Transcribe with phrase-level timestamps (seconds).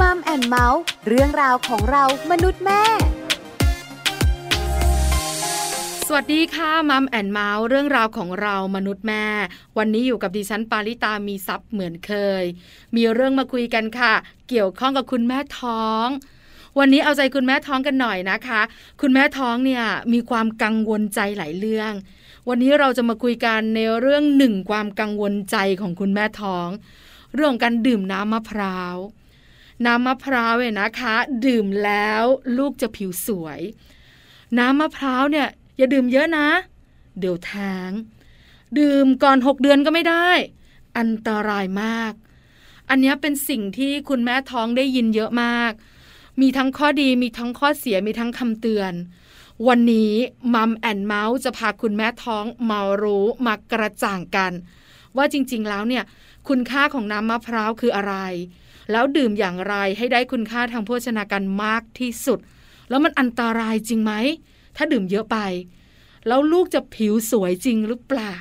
[0.00, 2.82] Mum and Mouth เรื่องราวของเรามนุษย์แม่
[6.06, 9.24] สวัสดีค่ะ Mum and Mouth เรื่องราวของเรามนุษย์แม่
[9.78, 12.12] วันนี้อยู่กับดิฉันปาริตามีทรัพย์เหมือนเค
[12.42, 12.44] ย
[12.96, 14.12] มีเรื่องมาคุยกันค่ะ
[14.48, 16.06] เกี่ยวข้องกับคุณแม่ท้อง
[16.78, 18.60] วันนี้เอาใจคุณแม่ท้องกันหน่อยนะคะ
[19.00, 21.92] คุณแม่ท้องเนี่ยมีความกังวลใจหลายเรื่อง
[22.48, 26.68] วันนี้เราจะมาคุยกันในเรื่องหนึ่งความกังวลใจของคุณแม่ท้อง
[27.34, 28.96] เรื่องของการดื่มน้ำมะพร้าว
[29.84, 31.14] น้ำมะพร้าวเนี่ยนะคะ
[31.46, 32.22] ดื่มแล้ว
[32.58, 33.60] ลูกจะผิวสวย
[34.58, 36.48] น้ำมะพร้าวเนี่ยอย่าดื่มเยอะนะ
[37.18, 37.90] เดี๋ยวแท้ง
[38.78, 40.28] ดื่มก่อนหกเดือนก็ไม่ได้
[40.98, 42.12] อันตรายมาก
[42.88, 45.72] อันนี้เป็นสิ่งที่คุณแม่ท้องได้ยินเยอะมาก
[46.40, 48.92] มีทั้งข้อดีมีทั้งข้อเสียมีทั้งคำเตือน
[49.68, 50.12] วันนี้
[50.54, 54.52] มัมแอนเมาส์จะพาคุณแม่ท้องมารู้มากระจ่างกัน
[55.16, 56.04] ว่าจริงๆแล้วเนี่ย
[56.48, 58.14] คุณค่าของน้ำมะพร้าวคืออะไร
[58.90, 62.38] แล้วดื่มอย่างไรให้ได้คุณค่าทางโภชนาการมากที่สุด
[62.88, 64.12] แล้วมันอันตรายจริงไหม
[64.76, 65.38] ถ้าดื่มเยอะไป
[66.26, 68.36] แล้วลูกจะผิวสวยจริงหรือเปล่า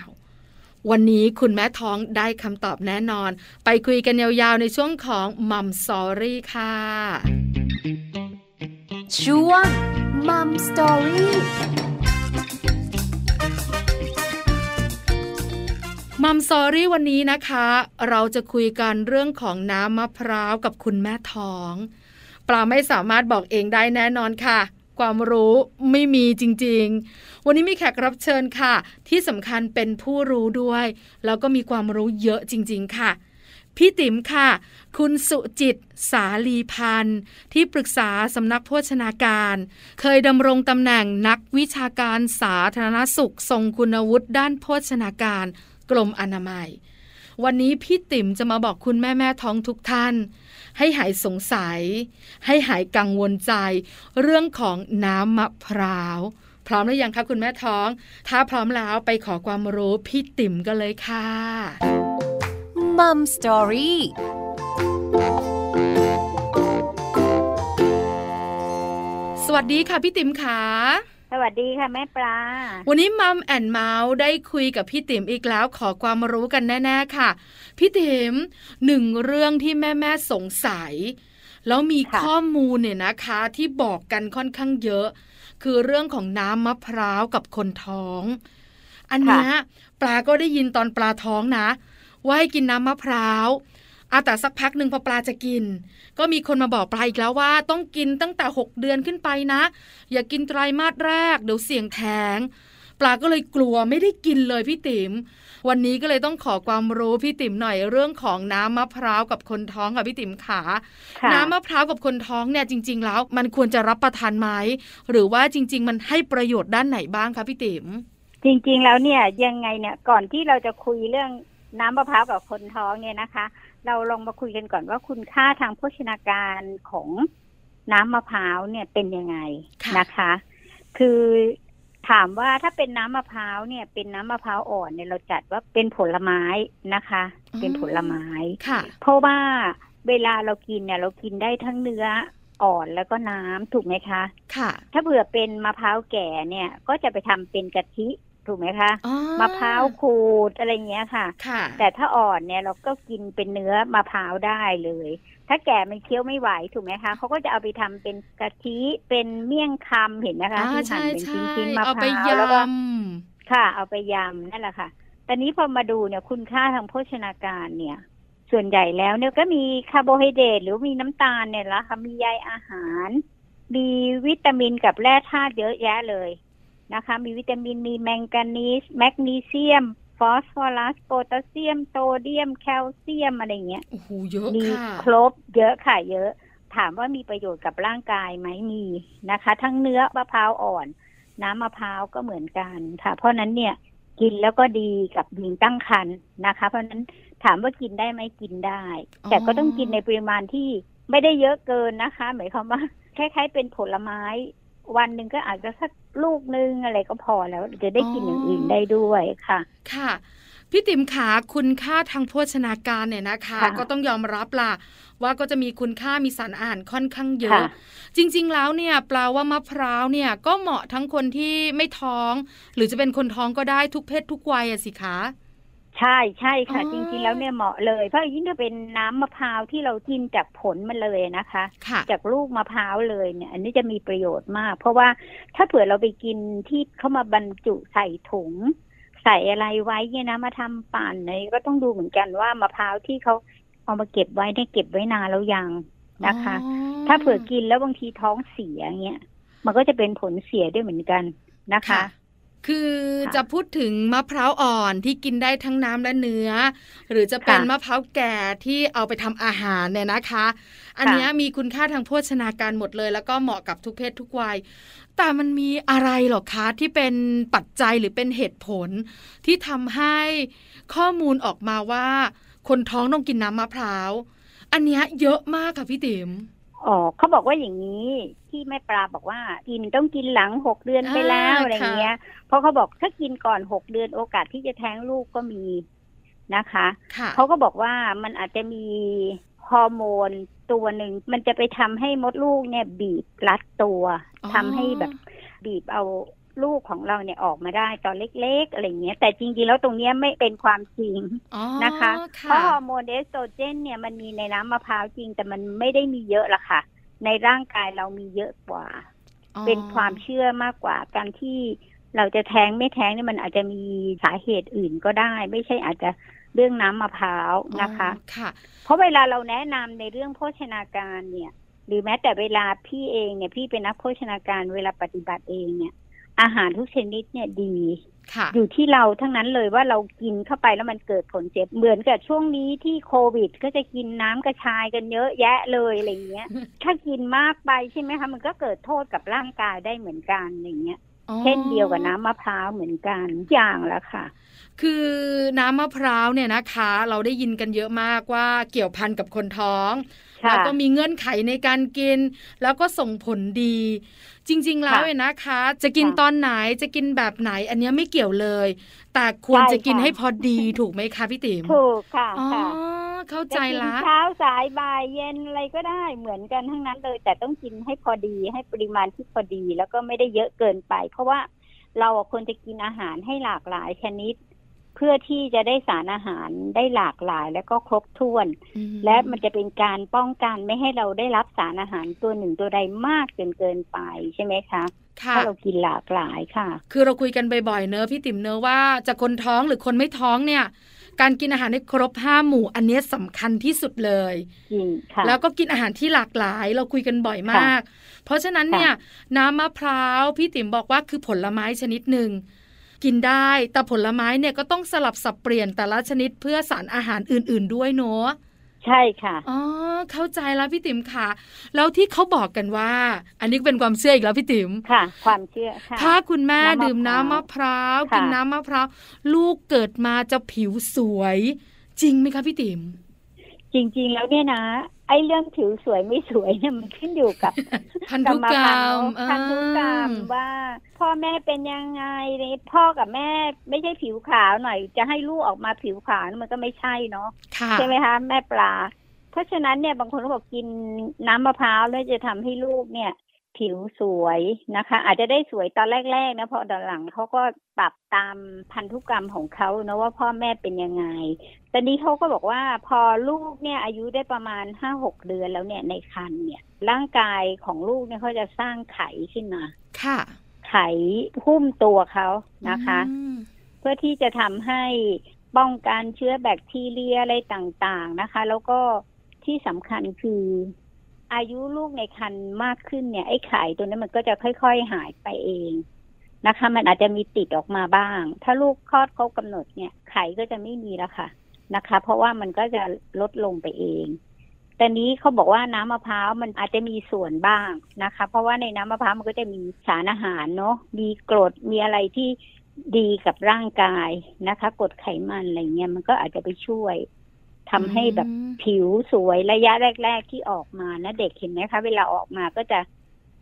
[0.90, 3.32] วันนี้คุณแม่ท้องได้คำตอบแน่นอน
[3.66, 6.76] ไปคุยกันยาวๆ ในช่วงของมัมสอรี่ค่ะ
[9.22, 9.66] ช่วง
[10.28, 11.34] มัมสตอรี่
[16.24, 17.68] มัมสอรี่วันนี้นะคะ
[18.10, 21.74] เราจะคุยกันเรื่องของน้ำมะพร้าวกับคุณแม่ท้อง
[22.48, 24.60] ปลาไม่สามารถบอกเองได้แน่นอนค่ะ
[25.00, 25.54] ความรู้
[25.92, 28.74] ไม่มีจริง ๆ วันนี้มีแขกรับเชิญค่ะ
[29.10, 30.86] ที่สำคัญเป็นผู้รู้ด้วย
[31.26, 33.12] แล้วก็มีความรู้เยอะจริง ๆ ค่ะ
[33.78, 34.50] พี่ติ๋มค่ะ
[34.98, 35.76] คุณสุจิต
[36.12, 37.20] สาลีพันธ์
[37.54, 39.56] ที่ปรึกษาสำนักโภชนาการ
[40.02, 45.48] เคยดำรงตำแหน่งนักวิชาการสาธารณสุข ทรงคุณวุฒิด้านโภชนาการ
[45.90, 46.68] กรมอนามัย
[47.44, 50.14] วันนี้พี่ติ๋มจะมาบอกคุณแม่แม่ท้องทุกท่าน
[50.78, 51.82] ให้หายสงสัย
[52.46, 53.54] ให้หายกังวลใจ
[54.22, 56.20] เรื่องของน้ำมะพร้าว
[56.68, 57.88] พร้อมหรือยังคะคุณแม่ท้อง
[58.28, 61.28] ถ้าพร้อมแล้วไปขอความรู้พี่ติ๋มกันเลยค่ะ
[62.98, 64.02] มัมสตอรี่
[69.46, 70.62] สวัสดีค่ะพี่ติ๋มขา
[71.00, 72.38] ส วัสดีค่ะแม่ปลา
[72.88, 77.30] วันนี้มัมแอนเมาส์ได้คุยกับพี่ติ๋มอีกแล้วขอความรู้กันแน่ๆค่ะ
[77.78, 78.34] พี่ติ๋ม
[78.86, 80.94] หนึ่งเรื่องที่แม่แม่ๆสงสัย
[81.68, 85.08] แล้วมีค่ะข้อมูลเนี่ยนะคะที่บอกกันค่อนข้างเยอะ
[85.64, 88.24] คือเรื่องของน้ำมะพร้าวกับคนท้อง
[89.12, 89.50] อันเนี้ย
[90.02, 91.68] ปลาก็ได้ยินตอนปลาท้องนะ
[92.26, 93.48] ว่าให้กินน้ำมะพร้าว
[94.12, 95.64] อาแต่สักพักหนึ่งพอปลาจะกิน
[96.18, 99.62] ก็มีคนมาบอกปลาอีกแล้วว่า ต้องกินตั้งแต่หกเดือนขึ้นไปนะ
[100.12, 102.38] อย่ากินไตรมาสแรก เดี๋ยวเสี่ยงแท้ง
[103.00, 105.12] ปลาก็เลยกลัวไม่ได้กินเลยพี่ติ๋ม
[105.68, 110.62] วันนี้ก็เลยต้องขอความรู้พี่ติ๋มหน่อยเรื่องของน้ำมะพร้าวกับคนท้องค่ะพี่ติ๋มขา
[111.22, 114.50] ค่ะน้ำมะพร้าวกับคนท้องเนี่ยจริง ๆ แล้ว มันควรจะรับประทานไหม
[115.12, 117.86] หรือว่าจริง ๆ มันให้ประโยชน์ด้านไหนบ้างคะพี่ติ๋ม
[118.44, 121.32] จริง ๆ แล้วเนี่ยยังไงเนี่ยก่อนที่เราจะคุยเรื่อง
[121.80, 123.46] น้ำมะพร้าวกับคนท้องเนี่ยนะคะ
[123.86, 127.10] เราลองมาคุยกันก่อนว่าคุณค่าทางโภชนาการของ
[127.94, 129.38] น้ำมะพร้าวเนี่ยเป็นยังไง
[129.84, 130.32] ค่ะนะคะ
[130.98, 131.20] คือ
[132.10, 136.42] ถามว่าถ้าเป็นน้ำมะพร้าวเนี่ย เป็นน้ำมะพร้าวอ่อนเนี่ยเราจัดว่าเป็นผลไม้
[136.94, 137.24] นะคะ
[137.60, 138.26] เป็นผลไม้
[138.68, 139.38] ค่ะ เพราะว่า
[140.08, 142.06] เวลาเรากินเนี่ย เรากินได้ทั้งเนื้อ
[142.64, 144.24] อ่อนแล้วก็น้ำถูกไหมคะ
[144.56, 148.08] ค่ะ ถ้าเผื่อเป็นมะพร้าวแก่เนี่ย ก็จะไปทำเป็นกะทิ
[148.48, 150.18] ถูกไหมคะอ๋อมะพร้าวขู
[150.50, 155.10] ดอะไรเงี้ยค่ะค่ะ แต่ถ้าอ่อนเนี่ยเราก็กินเป็นเนื้อมะพร้าวได้เลย
[155.48, 158.80] ถ้าแก่มันเคี้ยวไม่ไหวถูกไหมคะเขาก็จะเอาไปทำเป็นกะทิ
[159.10, 164.88] เป็นเมี่ยงคำเห็นไหมคะอ่าที่หั่นใช่เป็นใช่ชิ้นๆมะเอาพไปร้าวยแล้วก็ำค่ะ เอาไปยำนั่นแหละค่ะ
[165.28, 167.98] ตอนนี้พอมาดูเนี่ยคุณค่าทางโภชนาการเนี่ย
[168.52, 173.10] ส่วนใหญ่แล้วเนี่ยก็มีคาร์โบไฮเดรตหรือมีน้ำตาลเนี่ยละค่ะมีใยอาหาร
[173.76, 173.88] มี
[174.28, 176.30] วิตามินกับแร่ธาตุเยอะแยะเลย
[176.94, 179.86] นะคะ มีวิตามิน มีแมงกานีสแมกนีเซียม
[180.20, 186.30] ฟอสฟอรัส โพแทสเซียม โซเดียม แคลเซียม อะไรเงี้ยโอ้โหเยอะมีค่ะครบเยอะค่ะ เยอะ
[186.76, 188.84] ถามว่ามีประโยชน์กับร่างกายไหมมี
[189.32, 190.88] นะคะ ทั้งเนื้อมะพร้าวอ่อน
[191.42, 193.74] น้ำมะพร้าวก็เหมือนกันค่ะ เพราะฉะนั้นเนี่ย
[194.22, 196.16] กินแล้วก็ดีกับหญิงตั้งครรภ์
[196.46, 197.02] นะคะ เพราะฉะนั้น
[197.44, 198.84] ถามว่ากินได้ไหมกินได้
[199.24, 200.70] อ๋อแต่ก็ต้องกินในปริมาณที่
[201.10, 202.82] ไม่ได้เยอะเกินนะคะ หมายความว่า
[203.18, 204.22] คล้ายๆเป็นผลไม้
[204.98, 205.92] วันหนึ่งก็อาจจะสัก
[206.24, 209.60] ลูกนึงอะไรก็พอแล้วจะได้กินอย่างอื่นได้ด้วยค่ะ
[209.94, 210.12] ค่ะ
[210.72, 214.74] พี่ติ๋มขาคุณค่าทางโภชนาการเนี่ยนะคะค่ะก็ต้องยอมรับล่ะ
[215.24, 217.68] ว่าก็จะมีคุณค่ามีสารอาหารค่อนข้างเยอะค่ะ
[218.18, 222.34] จริง ๆ แล้วเนี่ยแปลว่ามะพร้าวเนี่ยก็เหมาะทั้งคนที่ไม่ท้อง
[222.76, 225.18] หรือจะเป็นคนท้องก็ได้ทุกเพศทุกวัยอะสิคะ
[226.00, 235.08] ใช่ใช่ค่ะอ๋อจริงๆแล้วเนี่ยเหมาะเลยเพราะยิ่งถ้าเป็นน้ำมะพร้าวที่เรากินจากผลมันเลยนะคะค่ะจากลูกมะพร้าวเลยเนี่ย อันนี้จะมีประโยชน์มาก เพราะว่า
[235.56, 236.38] ถ้าเผื่อเราไปกิน
[236.70, 238.52] ที่เข้ามาบรรจุใส่ถุง
[239.24, 243.36] ใส่อะไรไว้เนี่ยนะมาทำปั่นเนี่ยก็ต้องดูเหมือนกันว่ามะพร้าวที่เขา
[243.86, 245.70] เอามาเก็บไว้เนี่ยเก็บไว้นานแล้วยัง
[246.28, 249.20] นะคะอ๋อถ้าเผื่อกินแล้วบางทีท้องเสียเงี้ย
[249.66, 251.24] มันก็จะเป็นผลเสียด้วยเหมือนกัน
[251.74, 252.02] นะคะ
[252.68, 252.92] ค่ะคือ
[253.26, 256.50] ค่ะจะพูดถึงมะพร้าวอ่อนที่กินได้ทั้งน้ำและเนื้อ
[257.12, 258.36] หรือจะเป็นค่ะมะพร้าวแก่
[258.66, 260.46] ที่เอาไปทำอาหารเนี่ยนะคะ
[261.00, 264.58] อันเนี้ยมีคุณค่าทางโภชนาการหมดเลย แล้วก็เหมาะกับทุกเพศทุกวัย
[265.18, 267.14] แต่มันมีอะไรหรอคะที่เป็น
[267.56, 268.90] ปัจจัยหรือเป็นเหตุผล
[269.46, 270.18] ที่ทำให้
[270.96, 272.08] ข้อมูลออกมาว่า
[272.68, 274.12] คนท้องต้องกินน้ำมะพร้าว
[274.72, 276.30] อันเนี้ยเยอะมากค่ะพี่ติ๋ม
[276.88, 278.08] อ๋อเขาบอกว่าอย่างนี้
[278.50, 285.64] ที่แม่ปลาบอกว่ากินต้องกินหลังหกเดือนไปแล้วอ่าอะไรอย่างเงี้ยค่ะเพราะเขาบอกถ้ากินก่อนหกเดือนโอกาสที่จะแท้งลูกก็มี
[286.56, 286.88] นะคะ
[287.18, 287.94] ค่ะเขาก็บอกว่า
[288.24, 288.86] มันอาจจะมี
[289.70, 290.32] ฮอร์โมน
[290.72, 294.04] ตัวหนึ่งมันจะไปทำให้มดลูกเนี่ยบีบรัดตัว
[294.44, 295.12] อ๋อทำให้แบบ
[295.66, 296.04] บีบเอา
[296.64, 301.20] ลูกของเราเนี่ยออกมาได้ตอนเล็ก ๆ อะไรอย่างเงี้ยแต่จริงๆ แล้วตรงเนี้ยไม่เป็นความจริง
[301.54, 302.12] อ๋อนะคะ
[302.44, 306.80] เพค่ะราะฮอร์โมนเอสโตรเจนเนี่ยมันมีในน้ำมะพร้าวจริง แต่มันไม่ได้มีเยอะละค่ะ
[307.26, 308.86] ในร่างกายเรามีเยอะกว่า
[309.56, 311.60] อ๋อเป็นความเชื่อมากกว่าการที่
[312.16, 313.82] เราจะแท้งไม่แท้งเนี่ยมันอาจจะมี
[314.24, 316.10] สาเหตุอื่นก็ได้ ไม่ใช่อาจจะ
[316.54, 318.50] เรื่องน้ำมะพร้าวนะคะอ๋อค่ะ
[318.84, 321.52] เพราะเวลาเราแนะนำในเรื่องโภชนาการเนี่ย
[321.88, 325.94] หรือแม้แต่เวลาพี่เองเนี่ยพี่เป็นนักโภชนาการเวลาปฏิบัติเองเนี่ย
[326.42, 327.78] อาหารทุกชนิดเนี่ยดี
[328.36, 336.48] ค่ะอยู่ที่เราทั้งนั้นเลยว่าเรากินเข้าไปแล้วมันเกิดผลเจ็บเหมือนกับช่วงนี้ที่โควิด ก็จะกินน้ำกระชายกันเยอะแยะเลยอะไรเงี้ย
[336.84, 341.00] ถ้ากินมากไปใช่ไหมคะมันก็เกิดโทษกับร่างกายได้เหมือนกันอย่างเงี้ย
[341.30, 344.26] อ๋อเช่นเดียวกับน้ำมะพร้าวเหมือนกันอย่างละค่ะ
[344.82, 345.06] คือ
[345.60, 349.94] น้ำมะพร้าวเนี่ยนะคะ เราได้ยินกันเยอะมากว่าเกี่ยวพันกับคนท้อง
[350.42, 352.20] ค่ะแล้วก็มีเงื่อนไขในการกิน
[352.62, 353.80] แล้วก็ส่งผลดี
[354.48, 356.50] จริง ๆ แล้วค่ะเนี่ยนะคะ จะกินค่ะตอนไหน
[356.82, 358.68] จะกินแบบไหน อันเนี้ยไม่เกี่ยวเลย
[359.14, 362.66] แต่ควรใช่จะกินค่ะให้พอดีถูกไหมคะพี่ติ๋มถูกค่ะอ๋อค่ะ
[363.30, 371.40] เข้าจะใจกินละเช้าสายบ่ายเย็นอะไรก็ได้เหมือนกันทั้งนั้นเลย แต่ต้องกินให้พอดีให้ปริมาณที่พอดี แล้วก็ไม่ได้เยอะเกินไป เพราะว่า
[372.00, 374.34] เราอะควรจะกินอาหารให้หลากหลายชนิด
[374.96, 378.48] เพื่อที่จะได้สารอาหารได้หลากหลายแล้วก็ครบถ้วน
[378.78, 383.98] อืมและมันจะเป็นการป้องกันไม่ให้เราได้รับสารอาหารตัวหนึ่งตัวใดมากจนเกินไป
[384.36, 384.84] ใช่ไหมคะ
[385.24, 390.64] ค่ะถ้าเรากินหลากหลายค่ะ คือเราคุยกันบ่อยๆเนอะพี่ติ๋มเนอะว่าจะคนท้องหรือคนไม่ท้องเนี่ย
[391.22, 394.36] การกินอาหารให้ครบห้าหมู่อันเนี้ยสำคัญที่สุดเลย
[394.72, 397.82] จริงค่ะแล้วก็กินอาหารที่หลากหลายเราคุยกันบ่อยมาก
[398.26, 398.92] เพราะฉะนั้นเนี่ย
[399.38, 402.30] น้ำมะพร้าวพี่ติ๋มบอกว่าคือผลไม้ชนิดหนึ่ง
[403.04, 408.28] กินได้ แต่ผลไม้เนี่ยก็ต้องสลับสับเปลี่ยนแต่ละชนิดเพื่อสารอาหารอื่น ๆ ด้วยเนอะ
[408.86, 409.60] ใช่ค่ะ อ๋อ
[410.12, 411.28] เข้าใจแล้วพี่ติ๋มค่ะ
[411.76, 412.94] แล้วที่เขาบอกกันว่า
[413.42, 418.88] อันนี้เป็นความเชื่ออีกแล้วพี่ติ๋ม ค่ะ ความเชื่อค่ะ ถ้าคุณแม่น้ำมะดื่มน้ำมะพร้าวค่ะกินน้ำมะพร้าว
[419.34, 421.38] ลูกเกิดมาจะผิวสวย
[422.02, 422.80] จริงไหมคะพี่ติ๋ม
[423.74, 424.64] จริง ๆ แล้วเนี่ยนะ
[425.08, 427.54] ไอ้เรื่องผิวสวยไม่สวยเนี่ยมันขึ้นอยู่กับ
[428.10, 430.50] พันธุกรรมพันธุกรรมอ่าว่า
[431.00, 432.04] พ่อแม่เป็นยังไง
[432.44, 433.30] นี่พ่อกับแม่
[433.70, 438.74] ไม่ใช่ผิวขาวหน่อย จะให้ลูกออกมาผิวขาวมันก็ไม่ใช่เนาะค่ะใช่ไหมคะ แม่ปลา
[439.32, 440.68] เพราะฉะนั้นเนี่ยบางคนก็บอกกิน
[441.28, 443.12] น้ำมะพร้าวแล้วจะทำให้ลูกเนี่ย
[443.58, 444.42] ผิวสวย
[444.78, 447.42] นะคะ อาจจะได้สวยตอนแรกๆนะพอตอนหลังเขาก็
[447.78, 448.38] ปรับตาม
[448.72, 451.06] พันธุกรรมของเขานะว่าพ่อแม่เป็นยังไง
[451.74, 459.64] ตอนนี้เขาก็บอกว่าพอลูกเนี่ยอายุได้ประมาณห้าหกเดือนแล้วเนี่ยในครรภ์เนี่ย ร่างกายของลูกเนี่ยเขาจะสร้างไข่ขึ้นมา
[460.04, 460.20] ค่ะ
[460.70, 460.88] ไข่
[461.46, 462.28] หุ้มตัวเขา
[462.70, 463.36] นะคะอืม
[463.80, 464.84] เพื่อที่จะทำให้
[465.58, 468.80] ป้องกันเชื้อแบคทีเรียอะไรต่างๆนะคะ แล้วก็
[469.46, 470.44] ที่สำคัญคือ
[471.36, 475.74] อายุลูกในครรภ์มากขึ้นเนี่ยไอ้ไข่ตัวนั้นมันก็จะค่อยๆหายไปเอง
[476.48, 481.28] นะคะ มันอาจจะมีติดออกมาบ้าง ถ้าลูกคลอดครบกำหนดเนี่ยไข่ก็จะไม่มีแล้วค่ะ
[481.76, 482.84] นะคะ เพราะว่ามันก็จะ
[483.22, 484.08] ลดลงไปเอง
[484.78, 487.70] แต่นี้เขาบอกว่าน้ำมะพร้าวมันอาจจะมีส่วนบ้าง
[488.04, 492.30] นะคะ เพราะว่าในน้ำมะพร้าวมันก็จะมีสารอาหารเนาะมีกรดมีอะไรที่
[492.98, 494.10] ดีกับร่างกาย
[494.48, 496.96] นะคะกรดไขมันอะไรเงี้ยมันก็อาจจะไปช่วย
[497.68, 502.76] ทำให้แบบอืมผิวสวยระยะแรก ๆ ที่ออกมานะเด็กเห็นไหมคะเวลาออกมาก็จะ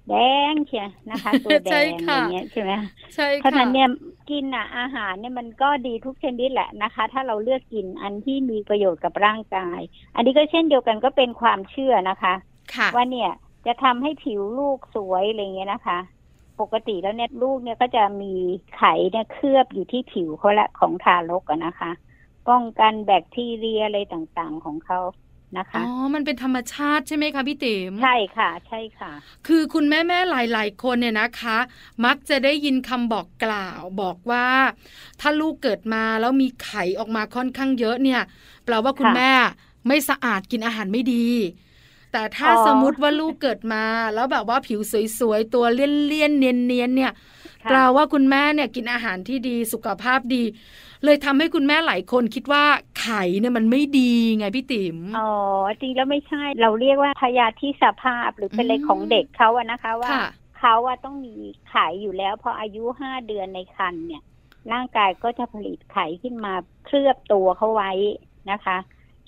[0.08, 0.12] แด
[0.54, 2.72] งเชียนะคะ ตัวแดใช่งอะไรค่ะเงี้ยใช่ไหม
[3.16, 3.88] ใช่เพราะฉะค่ะนั้นเนี่ย
[4.30, 9.80] กินอะอาหารเนี่ยมันก็ดีทุกชนิดแหละนะคะ ถ้าเราเลือกกินอันที่มีประโยชน์กับร่างกาย
[10.14, 12.34] อันนี้ก็เช่นเดียวกันก็เป็นความเชื่อนะคะ
[12.74, 13.30] ค่ะว่าเนี่ย
[13.66, 15.98] จะทำให้ผิวลูกสวยอะไรเงี้ยนะคะ
[16.60, 18.26] ปกติแล้วเนี่ยลูกเนี่ยก็จะมี
[18.72, 18.76] ไข
[19.12, 22.13] เนี่ยเคลือบอยู่ที่ผิวเขาละของทารกอะนะคะพ
[22.48, 25.00] ป้องกันแบคทีเรียอะไรต่างๆของเขา
[25.58, 25.84] นะคะอ๋อ
[26.14, 29.12] มันเป็นธรรมชาติใช่ไหมคะพี่ติ๋มใช่ค่ะ ใช่ค่ะ
[29.48, 31.58] คือคุณแม่แม่หลาย ๆ คนเนี่ยนะคะ
[32.06, 34.48] มักจะได้ยินคำบอกกล่าวบอกว่า
[35.20, 38.22] ถ้าลูกเกิดมาแล้วมีไข่ออกมาค่อนข้างเยอะเนี่ย
[38.66, 39.32] แปลว่าคุณค่ะแม่
[39.88, 41.28] ไม่สะอาดกินอาหารไม่ดี
[42.12, 43.84] แต่ถ้าอ๋อสมมติว่าลูกเกิดมา
[44.14, 44.80] แล้วแบบว่าผิว
[45.20, 47.14] สวยๆตัวเลี่ยนๆเนียนๆเนี่ยค่ะ
[47.68, 50.44] แปลว่าคุณแม่เนี่ยกินอาหารที่ดีสุขภาพดี
[51.04, 54.00] เลยทำให้คุณแม่หลายคนคิดว่าไข่เนี่ยมันไม่ดี
[54.38, 55.20] ไงพี่ติ๋มอ๋อ
[55.82, 60.22] จริงแล้วไม่ใช่ เราเรียกว่าพยาธิสภาพหรือเป็นอะไรอืมของเด็กเขาอะนะคะว่าค่ะ
[60.54, 61.30] เขาอะต้องมี
[61.64, 64.22] ไข่อยู่แล้วพออายุห้าเดือนในครรภ์เนี่ย
[64.72, 66.54] ร่างกายก็จะผลิตไข่ขึ้นมา
[66.84, 67.90] เคลือบตัวเขาไว้
[68.50, 68.78] นะคะ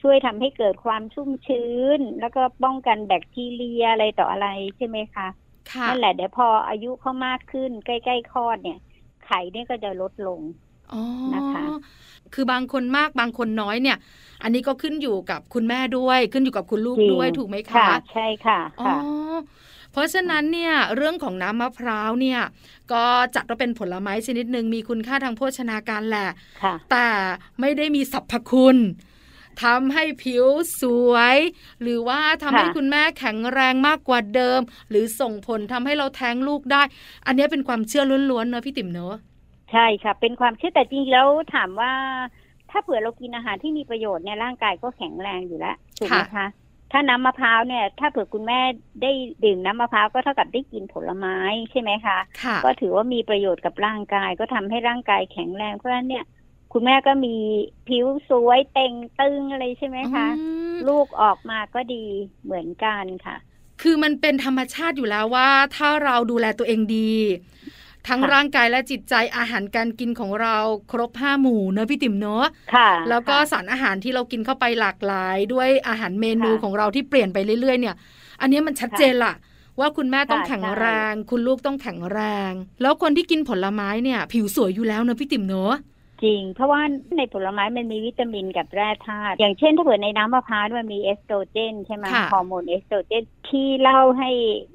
[0.02, 1.58] ช่วยทำให้เกิดความชุ่มชื้
[1.98, 4.46] น แล้วก็ป้องกันแบคทีเรียอะไรต่ออะไร
[4.78, 5.26] ใช่ไหมคะค่ะ
[5.90, 8.80] นั่นแหละเดี๋ยวพออายุเขามากขึ้นใกล้ๆคลอดเนี่ย
[9.26, 10.40] ไข่เนี่ยก็จะลดลง
[10.94, 11.02] อ๋อ
[11.36, 11.66] นะคะ
[12.34, 13.98] คือบางคนมากบางคนน้อยเนี่ย
[14.44, 18.98] อันนี้ก็ขึ้นอยู่กับคุณแม่ด้วย ขึ้นอยู่กับคุณลูกจริงด้วยถูกไหมคะค่ะใช่ค่ะอ๋อค่ะ
[19.92, 22.42] เพราะฉะนั้นเนี่ยเรื่องของน้ำมะพร้าวเนี่ย
[22.92, 23.04] ก็
[23.36, 26.28] จัดว่าเป็นผลไม้ชนิดหนึ่งมีคุณค่าทางโภชนาการแหละ
[26.64, 27.08] ค่ะแต่
[27.60, 28.78] ไม่ได้มีสรรพคุณ
[29.64, 30.46] ทำให้ผิว
[30.82, 31.38] สวย
[31.82, 34.60] หรือว่าทำให้ค่ะคุณแม่แข็งแรงมากกว่าเดิม
[34.90, 36.82] หรือส่งผลทำให้เราแท้งลูกได้
[37.26, 39.16] อันนี้เป็นความเชื่อล้วนๆเนอะพี่ติ๋มเนอะ
[39.72, 41.92] ใช่ค่ะ เป็นความเชื่อแต่จริงๆแล้วถามว่า
[42.72, 46.48] ถ้าเผื่อเรากินอาหารที่มีประโยชน์เนี่ยร่างกายก็แข็งแรงอยู่แล้วถูกไหมคะ
[46.92, 48.60] ถ้าน้ำมะพร้าวเนี่ย ถ้าเผื่อคุณแม่
[49.02, 49.12] ได้
[49.44, 51.38] ดื่มน้ำมะพร้าวก็เท่ากับได้กินผลไม้
[51.72, 56.26] ใช่ไหมคะค่ะก็ถือว่ามีประโยชน์กับร่างกายก็ทำให้ร่างกายแข็งแรงเพราะฉะนั้นเนี่ย
[56.78, 57.36] คุณแม่ก็มี
[57.88, 62.06] ผิวสวยเต่งตึงอะไรใช่ไหมคะอืมลูกออกมาก็ดี
[62.44, 63.36] เหมือนกันค่ะ
[63.82, 67.14] คือมันเป็นธรรมชาติอยู่แล้วว่า ถ้าเราดูแลตัวเองดี
[68.08, 70.58] ทั้งค่ะร่างกายและจิตใจอาหารการกินของเรา
[70.92, 77.96] ครบห้าหมู่เนอะพี่ติ๋มเนอะค่ะ แล้วก็ค่ะสารอาหารที่เรากินเข้าไปหลากหลาย ด้วยอาหารเมนูค่ะของเราที่เปลี่ยนไปเรื่อยๆ เนี่ย
[78.42, 79.34] อันนี้มันชัดเจนละ
[79.80, 82.52] ว่าคุณแม่ต้องค่ะแข็งใช่แรง คุณลูกต้องแข็งแรง
[82.82, 85.76] แล้วคนที่กินผลไม้เนี่ย ผิวสวยอยู่แล้วเนอะพี่ติ๋มเนอะ
[86.24, 86.82] จริง เพราะว่า
[87.18, 94.30] ในผลไม้มันมีวิตามินกับแร่ธาตุอย่างเช่นถ้าเผื่อในน้ำมะพร้าวมันมีเอสโตรเจนใช่ไหมค่ะฮอร์โมนเอสโตรเจนที่เล่าให้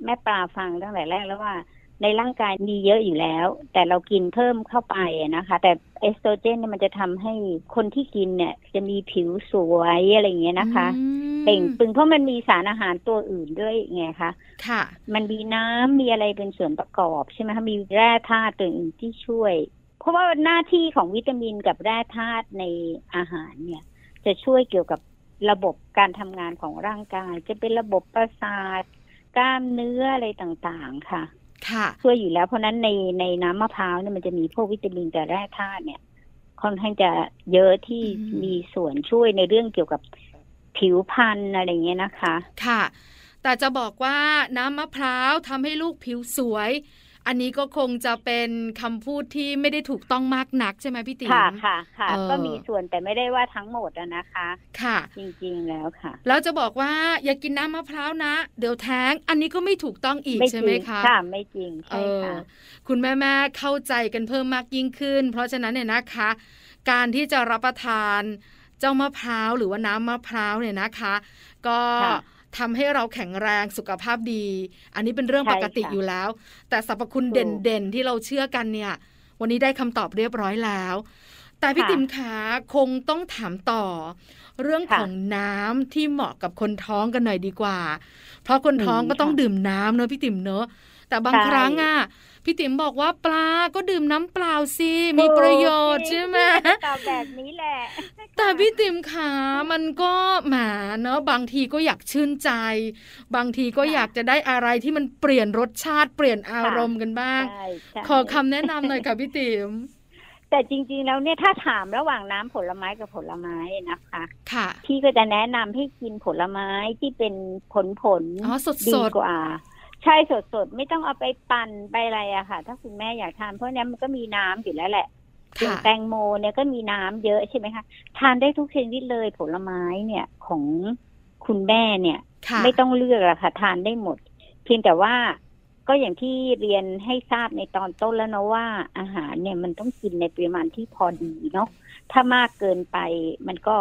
[0.04, 1.54] แม่ปลาฟังตั้งแต่แรกแล้วว่า
[2.02, 7.34] ในร่างกายมีเยอะอยู่แล้ว แต่เรากินเพิ่มเข้าไปอะนะคะ แต่เอสโตรเจนเนี่ยมันจะทำให้
[7.74, 11.04] คนที่กินเนี่ย จะมีผิวสวยอะไรอย่างเงี้ยนะคะอื
[11.38, 14.30] มเปล่งปึงเพราะมันมีสารอาหารตัวอื่นด้วยไงคะ
[14.66, 14.82] ค่ะ
[15.14, 19.54] มันมีน้ำมีอะไรเป็นส่วนประกอบใช่ไหมคะมีแร่ธาตุตัวอื่นที่ช่วย
[20.00, 22.64] เพราะว่าหน้าที่ของวิตามินกับแร่ธาตุใน
[23.14, 23.82] อาหารเนี่ย
[24.24, 25.00] จะช่วยเกี่ยวกับ
[25.50, 28.82] ระบบการทำงานของร่างกาย จะเป็นระบบประสาท
[29.36, 31.22] กล้ามเนื้ออะไรต่างๆ ค่ะ
[31.68, 32.88] ค่ะ ช่วยอยู่แล้วเพราะฉะนั้นใน
[33.20, 36.00] ในน้ำมะพร้าวเนี่ยมันจะมีพวกวิตามินกับแร่ธาตุเนี่ย
[36.62, 37.10] ค่อนข้างจะ
[37.52, 40.00] เยอะที่อืมมีส่วนช่วยในเรื่องเกี่ยวกับ
[40.76, 42.82] ผิวพรรณอะไรอย่างเงี้ยนะคะ ค่ะ
[43.42, 44.18] แต่จะบอกว่า
[44.58, 46.70] น้ำมะพร้าวทำให้ลูกผิวสวย
[47.32, 54.48] อันนี้ก็คงจะเป็นคำพูดที่ไม่ได้ถูกต้องมากนักใช่ไหมพี่ติ๋มค่ะค่ะค่ะเออก็มีส่วนแต่ไม่ได้ว่าทั้งหมดอะนะคะ
[54.80, 56.92] ค่ะ จริงๆแล้วค่ะ แล้วจะบอกว่า
[57.24, 62.36] อย่ากินน้ำมะพร้าวนะ เดี๋ยวแท้ง อันนี้ก็ไม่ถูกต้องอีกใช่ไหมจริงคะค่ะไม่จริงเอใช่อค่ะ
[62.88, 66.30] คุณแม่แม่ๆเข้าใจกันเพิ่มมากยิ่งขึ้น เพราะฉะนั้นเนี่ยนะคะ
[66.90, 68.22] การที่จะรับประทาน
[68.80, 71.14] เจ้ามะพร้าวหรือว่าน้ำมะพร้าวเนี่ยนะคะ
[71.66, 72.16] ก็ค่ะ
[72.58, 74.46] ทำให้เราแข็งแรงสุขภาพดี
[74.94, 76.28] อันนี้เป็นเรื่องใช่ปกติค่ะอยู่แล้ว
[76.68, 78.92] แต่สรรพคุณถูกเด่นๆ ที่เราเชื่อกันเนี่ย
[79.40, 80.94] วันนี้ได้คำตอบเรียบร้อยแล้ว
[81.60, 82.34] แต่พี่ค่ะติ๋มขา
[82.74, 83.84] คงต้องถามต่อ
[84.62, 87.78] เรื่องค่ะของน้ำที่เหมาะกับคนท้องกันหน่อยดีกว่า
[88.42, 90.64] เพราะคนท้องอืมก็ต้องค่ะดื่มน้ำเนอะพี่ติ๋มเนอะ
[91.08, 91.96] แต่บางใช่ครั้งอะ
[92.44, 96.38] พี่ติ๋มบอกว่าปลาก็ดื่มน้ำเปล่าสิมีประโยชน์ถูกใช่ไหม
[96.86, 97.76] ตอบแบบนี้แหละ
[98.36, 99.32] แต่พี่ติ๋มขา
[99.72, 100.12] มันก็
[100.46, 100.56] แหม
[101.00, 102.50] เนอะบางทีก็อยากชื่นใจ
[103.36, 109.70] บางทีก็ค่ะอยากจะได้อะไรที่มันเปลี่ยนรสชาติเปลี่ยนอารมณ์กันบ้างใช่ใช่ขอคำแนะนำหน่อยค่ะพี่ติ๋ม
[110.50, 113.58] แต่จริงๆ แล้วเนี่ยถ้าถามระหว่างน้ำผลไม้กับผลไม้
[113.90, 116.68] นะคะ ค่ะ พี่ก็จะแนะนำให้กินผลไม้
[117.00, 117.34] ที่เป็น
[117.72, 119.36] ผลผลอ๋อสดดีสดกว่า
[120.04, 125.06] ใช่สดสดๆไม่ต้องเอาไปปั่นไปอะไรอะค่ะ ถ้าคุณแม่อยากทานเพราะเนี้ยมันก็มีน้ำอยู่แล้วแหละ
[125.58, 127.84] อย่างค่ะแตงโมเนี่ยก็มีน้ำเยอะใช่ไหมคะ
[128.18, 130.62] ทานได้ทุกชนิดเลยผลไม้เนี่ยของ
[131.46, 134.18] คุณแม่เนี่ยค่ะไม่ต้องเลือกอะค่ะ ทานได้หมด
[134.64, 135.14] เพียงแต่ว่า
[135.88, 138.66] ก็อย่างที่เรียนให้ทราบในตอนต้นแล้วนะว่า
[138.98, 141.68] อาหารเนี่ยมันต้องกินในปริมาณที่พอดีเนาะ
[142.12, 142.98] ถ้ามากเกินไป
[143.46, 143.76] มันก็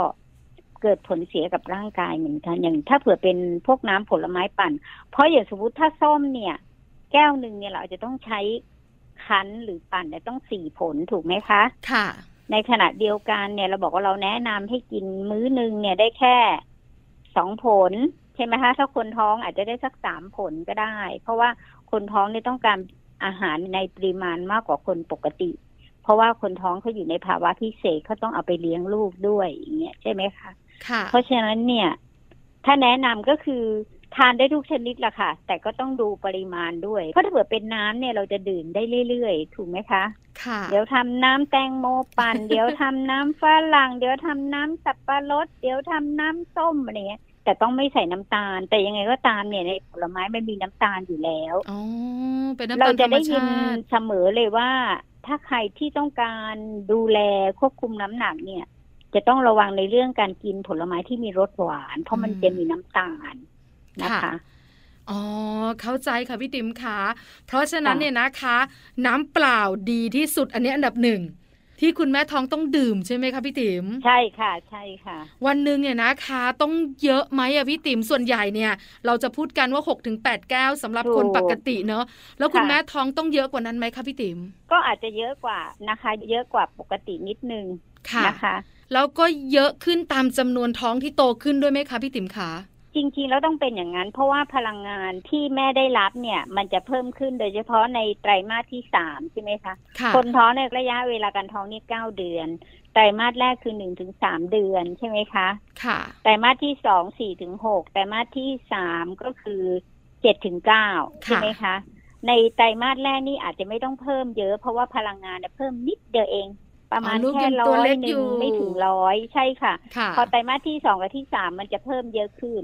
[0.81, 4.73] เกิดผลเสียกับร่างกายเหมือนกัน อย่างถ้าเผื่อเป็นพวกน้ำผลไม้ปั่น
[5.11, 6.55] เพราะอย่างสมมติถ้าส้มเนี่ย
[7.11, 8.39] แก้วหนึ่งเนี่ยเราอาจจะต้องใช้
[9.25, 12.05] คั้นหรือปั่นแต่ต้องสี่ผลถูกไหมคะ ค่ะ
[12.51, 16.37] ในขณะเดียวกันเนี่ยเราบอกว่าเราแนะนำให้กินมื้อหนึ่งเนี่ยได้แค่
[17.35, 17.93] สองผล
[18.35, 21.49] ใช่ไหมคะ ถ้าคนท้องอาจจะได้สักสามผลก็ได้ เพราะว่า
[21.91, 22.77] คนท้องเนี่ยต้องการ
[23.25, 25.51] อาหารในปริมาณมากกว่าคนปกติ
[26.01, 30.51] เพราะว่าคนท้องเขาอยู่ในภาวะพิเศษเขาต้องเอาไปเลี้ยงลูกด้วยอย่างเงี้ยใช่ไหมคะค่ะ
[31.09, 31.89] เพราะฉะนั้นเนี่ย
[32.65, 33.63] ถ้าแนะนำก็คือ
[34.15, 40.03] ทานได้ทุกชนิดละค่ะ แต่ก็ต้องดูปริมาณด้วย เพราะถ้าเกิดเป็นน้ำเนี่ยเราจะดื่มได้เรื่อยๆ ถูกไหมคะ
[40.43, 41.85] ค่ะ เดี๋ยวทำน้ำแตงโม
[42.17, 43.43] ปั่น เดี๋ยวทำน้ำฝ
[43.75, 51.79] รั่ง เดี๋ยวทำน้ำสับปะรด เดี๋ยวทำน้ำส้มอะไรเงี้ย แต่ต้องไม่ใส่น้ำตาล แต่ยังไงก็ตามเนี่ยในผลไม้มันมีน้ำตาลอยู่แล้วอ๋อ
[52.55, 54.69] เป็นน้ำเราตาลธจะรรมได้ยินชาติเสมอเลยว่า
[55.25, 56.55] ถ้าใครที่ต้องการ
[56.91, 57.19] ดูแล
[57.59, 58.65] ควบคุมน้ำหนักเนี่ย
[59.13, 63.35] จะต้องระวังในเรื่องการกินผลไม้ที่มีรสหวาน เพราะมันอืมจะมีน้ำตาล
[64.03, 64.31] นะคะค่ะ
[65.09, 65.21] อ๋อ
[65.81, 66.99] เข้าใจค่ะพี่ติ๋มค่ะ
[67.47, 68.57] เพราะฉะนั้นค่ะเนี่ยนะคะ
[69.05, 69.61] น้ำเปล่า
[69.91, 71.21] ดีที่สุดอันนี้อันดับหนึ่ง
[71.79, 76.73] ที่คุณแม่ท้องต้องดื่มใช่ไหมคะพี่ติ๋มใช่ค่ะใช่ค่ะ วันหนึ่งเนี่ยนะคะ ต้อง
[77.03, 78.71] เยอะไหมอะพี่ติ๋มส่วนใหญ่เนี่ย
[79.05, 82.03] เราจะพูดกันว่า6กถึงแแก้วสำหรับถูกคนปกติเนอะ
[82.37, 84.37] แล้วคุณค่ะแม่ท้องต้องเยอะกว่านั้นไหมคะพี่ติ๋ม
[84.71, 87.65] ก็อาจจะเยอะกว่านะคะ เยอะกว่าปกตินิดนึง
[88.11, 88.55] ค่ะนะคะ
[88.93, 92.51] แล้วก็เยอะขึ้นตามจำนวนท้องที่โตขึ้นด้วยไหมคะพี่ติ๋มคะ
[92.95, 102.47] จริงๆแล้วต้องเป็นอย่างนั้น เพราะว่าพลังงานที่แม่ได้รับเนี่ยมันจะเพิ่มขึ้นโดยเฉพาะในไตรมาสที่สามใช่ไหมคะค่ะคนท้องในระยะเวลาการท้องนี่เก้าเดือน
[102.93, 105.47] ไตรมาสแรกคือหนึ่งถึงสามเดือนใช่ไหมคะ
[105.83, 109.63] ค่ะ ไตรมาสที่สองสี่ถึงหกไตรมาสที่สามก็คือ
[110.21, 110.89] เจ็ดถึงเก้า
[111.23, 111.75] ใช่ไหมคะ
[112.27, 116.47] ในไตรมาสแรกนี่อาจจะไม่ต้องเพิ่มเยอะ เพราะว่าพลังงานเนี่ยเพิ่มนิดเดียวเอง
[116.91, 122.63] ประมาณอ๋อลูกแค่ยังร้ตัวอยเล็กหอนึ่ยู่งไม่ถึงร้อยใช่ค่ะค่ะ พอไตรมาสที่สองกับที่สามมันจะเพิ่มเยอะขึ้น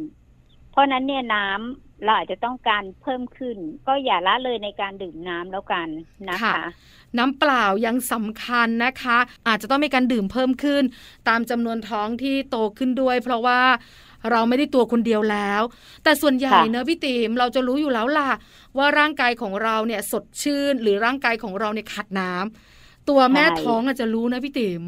[0.71, 5.87] เพราะฉะนั้นเนี่ยน้ำเราอาจจะต้องการเพิ่มขึ้น ก็อย่าละเลยในการดื่มน้ำแล้วกัน
[6.29, 6.55] นะคะค่ะ
[7.17, 9.17] น้ำเปล่ายังสำคัญนะคะ
[9.47, 10.83] อาจจะต้องมีการดื่มเพิ่มขึ้น
[11.29, 13.61] ตามจำนวนท้องที่โตขึ้นด้วย เพราะว่า
[14.31, 15.61] เราไม่ได้ตัวคนเดียวแล้ว
[16.03, 18.31] แต่ส่วนใหญ่ค่ะเนอะพี่ติ๋มเราจะรู้อยู่แล้วล่ะ
[18.77, 22.74] ว่าร่างกายของเราเนี่ยสดชื่น หรือร่างกายของเราเนี่ยขาดน้ำ
[23.09, 24.83] ตัวแม่ท้องอาจจะรู้นะพี่ติ๋ม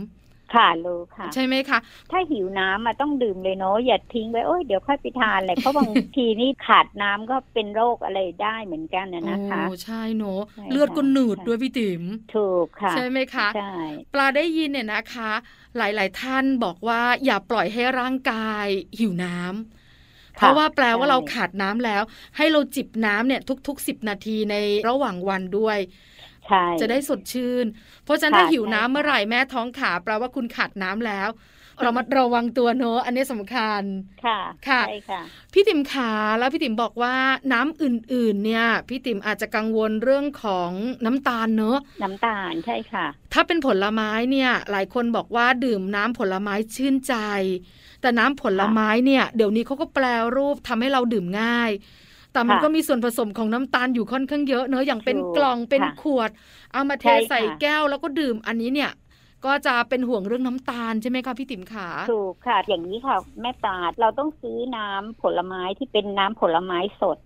[0.56, 1.80] ค่ะรู้ค่ะ ใช่ไหมคะ
[2.12, 12.04] ถ้าหิวน้ำมาต้องดื่มเลยเนาะอย่าทิ้งไว้โอ้ยเดี๋ยวค่อยไปทานเลยเพราะบางทีนี่ขาดน้ำก็เป็นโรคอะไรได้เหมือนกันนะนะคะโอ้ใช่เนอะใช่เลือดก็ค่ะหนืดใช่ด้วยพี่ติ๋ม
[12.36, 13.76] ถูกค่ะ ใช่ไหมคะใช่
[14.14, 15.32] ปลาได้ยินเนี่ยนะคะ
[15.78, 18.68] หลาย ๆ ท่านบอกว่าอย่าปล่อยให้ร่างกาย
[19.00, 22.04] หิวน้ำเพราะว่าแปลว่าใช่เราขาดน้ำแล้ว
[22.38, 24.56] ให้เราจิบน้ำเนี่ยทุกๆ10นาทีใน
[24.90, 25.78] ระหว่างวันด้วย
[26.17, 26.17] ใช่
[26.82, 27.66] จะได้สดชื่น
[28.04, 31.30] เพราะฉะนั้นค่ะถ้าหิวใช่น้ำค่ะเมื่อไหร่แม่ท้องขาแปลว่าคุณขาดน้ำแล้ว
[31.84, 33.82] เรามาระวังตัวเนอะอันนี้สำคัญ
[34.26, 35.22] ค่ะค่ะใช่ค่ะ
[35.54, 37.16] พี่ติ๋มขาแล้วพี่ติ๋มบอกว่า
[37.54, 40.72] น้ำอื่นๆ เนี่ย พี่ติ๋มอาจจะกังวลเรื่องของ
[41.06, 47.16] น้ำตาลเนอะน้ำตาลใช่ค่ะ ถ้าเป็นผลไม้เนี่ย หลายคนบอกว่าดื่มน้ำผลไม้ชื่นใจ
[48.02, 50.06] แต่น้ำผลไม้เนี่ย เดี๋ยวนี้เขาก็แปล
[50.36, 51.72] รูปทำให้เราดื่มง่าย
[52.38, 56.30] แต่มันค่ะก็มีส่วนผสมของน้ำตาลอยู่ค่อนข้างเยอะเนอะอย่างเป็นถูกกล่องเป็นค่ะขวด
[56.74, 58.92] เอามาเทใช่ค่ะใส่แก้วแล้วก็ดื่มอันนี้เนี่ย
[59.46, 67.18] ก็จะเป็นห่วงเรื่องน้ำตาลใช่ไหมคะพี่ติ๋มขาถูกค่ะ อย่างนี้ค่ะ แม่ตาดเราต้องซื้อน้ำผลไม้ที่เป็นน้ำผลไม้สด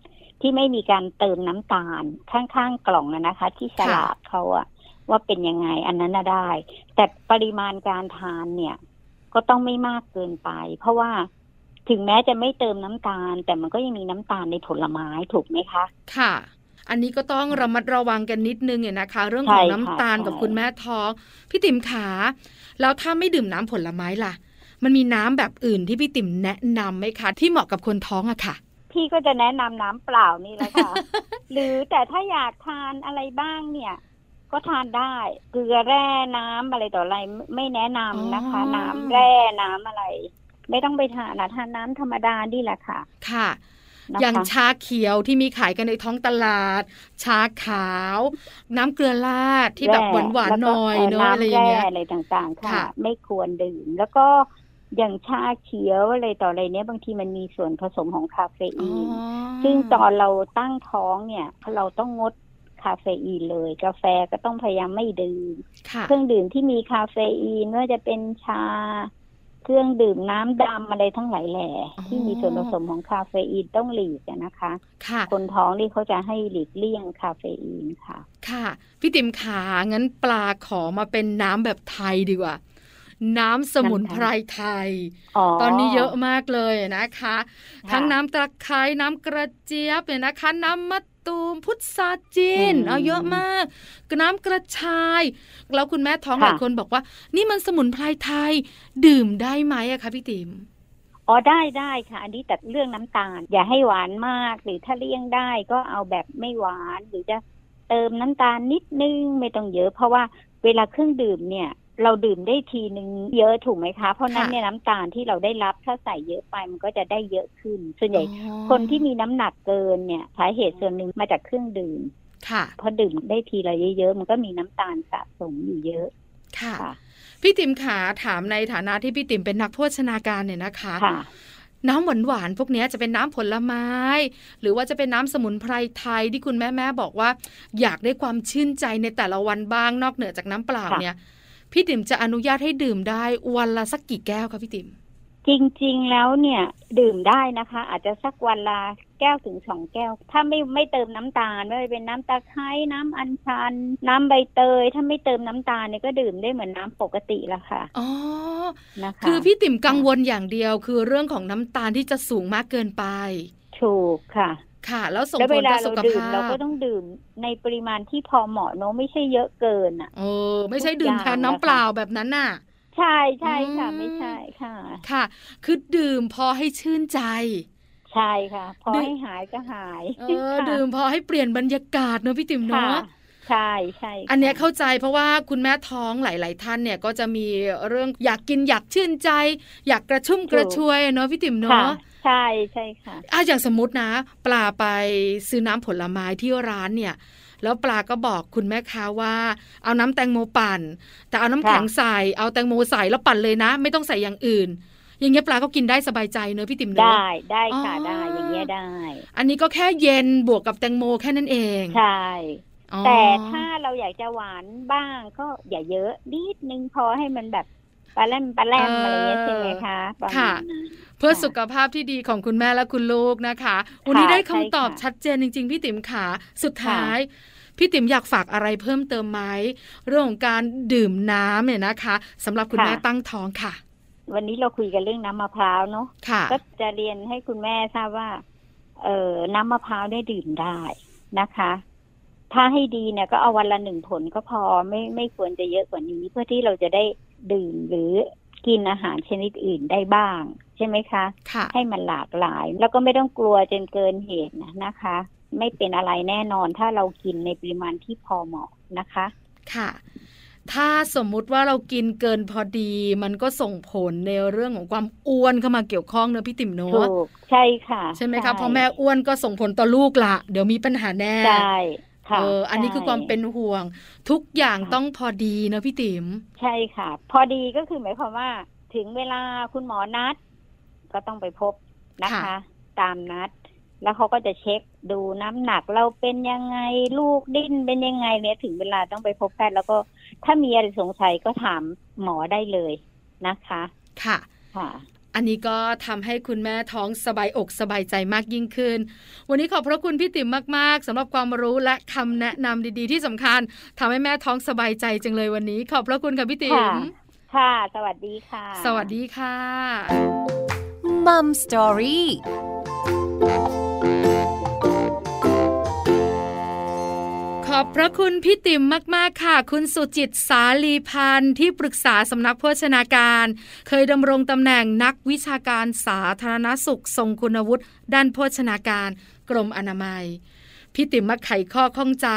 [0.42, 4.66] ที่ไม่มีการเติมน้ำตาลข้างๆกล่องอะนะคะ ที่ฉลากเขาอะ
[5.10, 6.50] ว่าเป็นยังไงอันนั้นน่ะได้
[6.96, 8.76] แต่ปริมาณการทานเนี่ย
[9.34, 11.12] ก็ต้องไม่มากเกินไป เพราะว่า
[11.92, 15.84] ถึงแม้จะไม่เติมน้ำตาล แต่มันก็ยังมีน้ำตาลในผลไม้ถูกไหมคะ
[16.16, 16.34] ค่ะ
[16.90, 21.10] อันนี้ก็ต้องระมัดระวังกันนิดนึงเนี่ยนะคะ เรื่องของใช่ค่ะน้ำตาลกับใช่คุณแม่ท้อง
[21.50, 22.08] พี่ติ๋มขา
[22.82, 24.34] แล้วถ้าไม่ดื่มน้ำผลไม้ล่ะ
[24.84, 28.56] มันมีน้ำแบบอื่นที่พี่ติ๋มแนะนำไหมคะ ที่เหมาะกับคนท้องอะค่ะ
[28.92, 30.92] พี่ก็จะแนะนำน้ำเปล่านี่แหละค่ะ
[31.52, 33.96] หรือแต่ถ้าอยากทานอะไรบ้างเนี่ย
[34.52, 35.16] ก็ทานได้
[35.52, 36.06] เกลือแร่
[36.38, 40.04] น้ำอะไรต่ออะไรไม่ไม่แนะนำนะคะอ๋อน้ำแร่น้ำอะไร
[40.72, 43.50] ไม่ต้องไปทานนะทานน้ำธรรมดานี่แหละค่ะ ค่ะ
[44.14, 46.84] นะคะอย่างชาเขียวที่มีขายกันในท้องตลาด
[47.24, 48.20] ชาขาว
[48.78, 54.26] น้ำเกลือแร่ที่แบบหวานหวานๆหน่อยเนอะอะไรอย่างเงี้ยน้ำแร่อะไรต่างๆค่ะค่ะ ไม่ควรดื่ม แล้วก็
[54.98, 60.30] อย่างชาเขียวอะไรต่ออะไรเนี้ยบางทีมันมีส่วนผสมของคาเฟอีนเนอะซึ่งตอนเรา
[60.60, 62.34] ตั้งท้องเนี่ย เราต้องงด
[62.84, 65.56] คาเฟอีนเลย กาแฟก็ต้องพยายามไม่ดื่ม
[65.92, 68.64] ค่ะเครื่องดื่มที่มีคาเฟอีนไม่ว่าจะเป็นชา
[69.64, 71.72] เครื่องดื่มน้ำดำอะไรทั้งหลายแหล่
[72.08, 74.72] ที่มีส่วนผสมของคาเฟอีนต้องหลีกอะนะคะ
[75.08, 78.18] ค่ะคนท้องนี่เขาจะให้หลีกเลี่ยงคาเฟอีนค่ะ
[78.50, 78.66] ค่ะ
[79.00, 82.56] พี่ติ๋มขางั้นปลาขอมาเป็นน้ำแบบไทยดีกว่า
[83.40, 84.90] น้ำสมุนไพรไทย
[85.62, 87.36] ตอนนี้เยอะมากเลยนะคะ
[87.92, 93.66] ทั้งน้ำตะไคร้น้ำกระเจี๊ยบเนี่ยนะคะ น้ำมะ ตูมพุทราจีนอืมเอาเยอะมาก
[94.22, 95.24] น้ำกระชาย
[95.76, 97.02] แล้วคุณแม่ท้องหค่ะลายคนบอกว่า
[97.36, 98.54] นี่มันสมุนไพรไทย
[99.06, 100.50] ดื่มได้ไหมอะคะพี่ติ๋ม
[101.28, 105.40] อ๋อได้ได้ค่ะ อันนี้แต่เรื่องน้ำตาล อย่าให้หวานมากหรือถ้าเลี่ยงได้
[105.72, 107.36] ก็เอาแบบไม่หวานหรือจะ
[107.86, 110.24] เติมน้ำตาลนิดนึงไม่ต้องเยอะ เพราะว่า
[110.64, 111.68] เวลาเครื่องดื่มเนี่ย
[112.04, 122.00] เราดื่มได้ทีนึงเยอะถูกไหมคะ เพราะฉะนั้นค่ะเนี่ยน้ำตาลที่เราได้รับถ้าใส่เยอะไปมันก็จะได้เยอะขึ้น ส่วนใหญ่อ๋อคนที่มีน้ำหนักเกินเนี่ยสาเหตุส่วนหนึ่งมาจากเครื่องดื่ม
[122.50, 126.08] ค่ะพอดื่มได้ทีละเยอะๆมันก็มีน้ำตาลสะสมอยู่เยอะ
[126.60, 126.94] ค่ะค่ะ
[127.42, 131.20] พี่ติ๋มขาถามในฐานะที่พี่ติ๋มเป็นนักโภชนาการเนี่ยนะคะค่ะ
[131.90, 133.86] น้ำหวานหวานๆพวกเนี้ยจะเป็นน้ำผลไม้
[134.62, 137.30] หรือว่าจะเป็นน้ำสมุนไพรไทยที่คุณแม่แม่ๆบอกว่า
[137.82, 141.16] อยากได้ความชื่นใจในแต่ละวันบ้างนอกเหนือจากน้ำเปล่าค่ะเนี่ย
[141.72, 143.24] พี่ติ๋มจะอนุญาตให้ดื่มได้
[143.56, 144.88] วันละสักกี่แก้วคะพี่ติ๋ม
[145.48, 145.52] จ
[145.84, 146.64] ริงๆแล้วเนี่ย
[147.00, 148.82] ดื่มได้นะคะ อาจจะสักวันละ
[149.20, 153.74] แก้วถึงสองแก้ว ถ้าไม่ไม่เติมน้ำตาลไม่ว่าจะเป็นน้ำตะไคร้น้ำอัญชัน
[154.08, 158.08] น้ำใบเตย ถ้าไม่เติมน้ำตาลเนี่ยก็ดื่มได้เหมือนน้ำปกติละค่ะอ๋อ
[159.04, 163.04] นะคะคือพี่ติ๋มกังวลอย่างเดียวคือเรื่องของน้ำตาลที่จะสูงมากเกินไป
[163.82, 164.50] ถูกค่ะ
[164.90, 167.04] ค่ะ แล้วส่งแล้วผเวลลาต่อสุเราขดื่มภาเราพก็ต้องดื่ม
[167.44, 170.24] ในปริมาณที่พอเหมาะเนอะไม่ใช่เยอะเกินอะเอ
[170.56, 172.50] อ ไม่ใช่ทุกดื่มอย่างแทนน้ำนะคะเปล่าแบบนั้นน่ะ
[172.98, 174.76] ใช่ใช่ค่ะอืมไม่ใช่ค่ะ
[175.10, 175.24] ค่ะ
[175.66, 177.22] คือดื่มพอให้ชื่นใจ
[178.14, 183.02] ใช่ค่ะ พอดื่มให้หายก็หายเออค่ะดื่มพอให้เปลี่ยนบรรยากาศเนอะพี่ติ๋มค่ะเนาะ
[183.50, 187.46] ใช่ใช่ค่ะอันเนี้ยเข้าใจเพราะว่าคุณแม่ท้องหลาย ๆ ท่านเนี่ยก็จะมี
[187.90, 189.30] เรื่องอยากกินอยากชื่นใจ
[189.88, 194.10] อยากกระชุ่มกระชวยเนาะพี่ติ๋มค่ะเนาะ ใช่ใช่ค่ะอะอย่างสมมตินะ
[194.46, 194.86] ปลาไป
[195.50, 197.16] ซื้อน้ำผลไม้ที่ร้านเนี่ย
[197.64, 199.36] แล้วปลาก็บอกคุณแม่ค้าว่า
[199.84, 200.82] เอาน้ำแตงโมปั่น
[201.30, 204.70] แต่เอาน้ำค่ะแข็งใส่เอาแตงโมใส่แล้วปั่นเลยนะ ไม่ต้องใส่อย่างอื่น
[205.20, 208.90] อย่างเงี้ยปลาก็กินได้สบายใจเนอะพี่ติ๋มเนอะได้ได้ค่ะอ๋อได้อย่างเงี้ยได้
[209.38, 212.26] อันนี้ก็แค่เย็นบวกกับแตงโมแค่นั้นเองใช่
[212.94, 217.66] อ๋อแต่ถ้าเราอยากจะหวานบ้างก็อย่าเยอะนิดนึงพอให้มันแบบ
[218.16, 220.86] ปลาแรมปลาแรมอะไรเงี้ยใช่ไหมคะประมาณนั้น
[221.22, 226.26] เพื่อค่ะสุขภาพที่ดีของคุณแม่และคุณลูกนะคะ วันนี้ได้คำตอบใช่ค่ะชัดเจนจริง ๆ พี่ติ๋มขา
[226.64, 227.18] สุดท้าย
[227.78, 229.42] พี่ติ๋มอยากฝากอะไรเพิ่มเติมไหม
[230.08, 230.62] เรื่องของการ
[230.94, 233.74] ดื่มน้ำเนี่ยนะคะสำหรับคุณแม่ตั้งท้องค่ะ
[234.34, 238.30] วันนี้เราคุยกันเรื่องน้ำมะพร้าวเนาะค่ะก็จะเรียนให้คุณแม่ทราบว่า
[239.04, 240.80] เออน้ำมะพร้าวได้ดื่มได้
[241.40, 241.72] นะคะ
[242.54, 247.04] ถ้าให้ดีเนี่ยก็เอาวันละหนึ่งผลก็พอไม่ไม่ควรจะเยอะกว่านี้ เพื่อที่เราจะได้
[247.54, 248.12] ดื่มหรือ
[248.68, 255.18] กินอาหารชนิดอื่นได้บ้างใช่ไหมคะค่ะให้มันหลากหลาย แล้วก็ไม่ต้องกลัวจนเกินเหตุนะนะคะ
[255.58, 259.26] ไม่เป็นอะไรแน่นอนถ้าเรากินในปริมาณที่พอเหมาะนะคะ
[259.74, 259.90] ค่ะ
[260.74, 262.92] ถ้าสมมุติว่าเรากินเกินพอดี
[263.24, 271.74] มันก็ส่งผลในเรื่องของความอ้วนเข้ามาเกี่ยวข้องเนอะพี่ติ๋มเนถูอะกใช่ค่ะใช่ไหมคะพอแม่อ้วนก็ส่งผลต่อลูกละเดี๋ยวมีปัญหาแน่ใช่
[272.30, 273.84] ค่ะเอออันนี้คือความใช่เป็นห่วง
[274.30, 276.26] ทุกอย่างค่ะต้องพอดีเนอะพี่ติ๋ม
[276.60, 278.50] ใช่ค่ะ พอดีก็คือหมายความว่า
[278.96, 279.42] ถึงเวลา
[279.74, 280.36] คุณหมอนัด
[281.16, 281.74] ก็ต้องไปพบ
[282.24, 282.58] นะคะค่ะ
[283.00, 283.50] ตามนัด
[284.04, 286.78] แล้วเขาก็จะเช็คดูน้ำหนักเราเป็นยังไง
[287.20, 289.98] ลูกดิ้นเป็นยังไงเนี่ยถึงเวลาต้องไปพบแพทย์แล้วก็
[290.44, 291.82] ถ้ามีอะไรสงสัยก็ถาม
[292.22, 292.94] หมอได้เลย
[293.48, 293.82] นะคะ
[294.24, 294.38] ค่ะ
[294.76, 294.90] ค่ะ
[295.36, 299.00] อันนี้ก็ทำให้คุณแม่ท้องสบายอกสบายใจมากยิ่งขึ้น
[299.50, 300.48] วันนี้ขอบพระคุณพี่ติ๋ม
[300.78, 303.60] มาก ๆสำหรับความรู้และคำแนะนำดีๆ ที่สำคัญ
[304.00, 306.96] ทำให้แม่ท้องสบายใจจังเลยวันนี้ ขอบพระคุณค่ะพี่ติ๋ค่ะม
[307.56, 310.71] ค่ะ สวัสดีค่ะ สวัสดีค่ะ
[311.28, 312.28] มัมสตอรี่
[317.68, 318.84] ขอบพระคุณพี่ติ๋ม
[319.16, 323.46] มาก ๆ ค่ะ คุณสุจิตสาลีพันธ์ที่ปรึกษาสำนักโภชนาการ
[323.88, 329.10] เคยดำรงตำแหน่งนักวิชาการสาธารณสุขทรงคุณวุฒิด้านโภชนาการ
[329.50, 330.26] กรมอนามัย
[330.94, 332.30] พี่ติ๋มมาไขข้อข้องใจ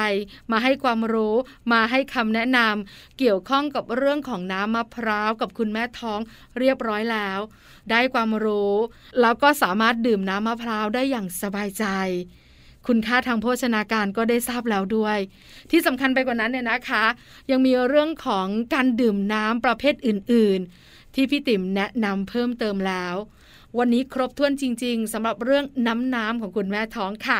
[0.52, 1.34] มาให้ความรู้
[1.72, 6.20] มาให้คำแนะนำเกี่ยวข้องกับเรื่องของน้ำมะพร้าวกับคุณแม่ท้อง
[6.58, 7.40] เรียบร้อยแล้ว
[7.90, 8.74] ได้ความรู้
[9.20, 11.86] แล้วก็สามารถดื่มน้ำมะพร้าวได้อย่างสบายใจ
[12.86, 15.18] คุณค่าทางโภชนาการก็ได้ทราบแล้วด้วย
[15.70, 17.04] ที่สำคัญไปกว่านั้นเนี่ยนะคะ
[17.50, 23.14] ยังมีเรื่องของการดื่มน้ำประเภทอื่น ๆ ที่พี่ติ๋มแนะนำเพิ่มเติมแล้ว
[23.78, 27.38] วันนี้ครบถ้วนจริง ๆสำหรับเรื่องน้ำน้ำของคุณแม่ท้องค่ะ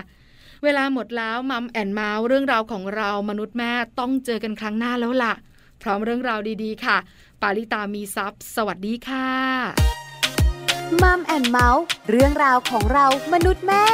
[0.64, 5.35] เวลาหมดแล้วมัมแอนเมาส์เรื่องราวของเรามนุษย์แม่ต้องเจอกันครั้งหน้าแล้วล่ะ
[5.83, 6.96] พร้อมเรื่องราวดีๆ ค่ะ
[7.42, 9.29] ปาลิตามีซัพ์สวัสดีค่ะ
[11.03, 13.85] มัมแอนเมาส์เรื่องราวของเรามนุษย์แม่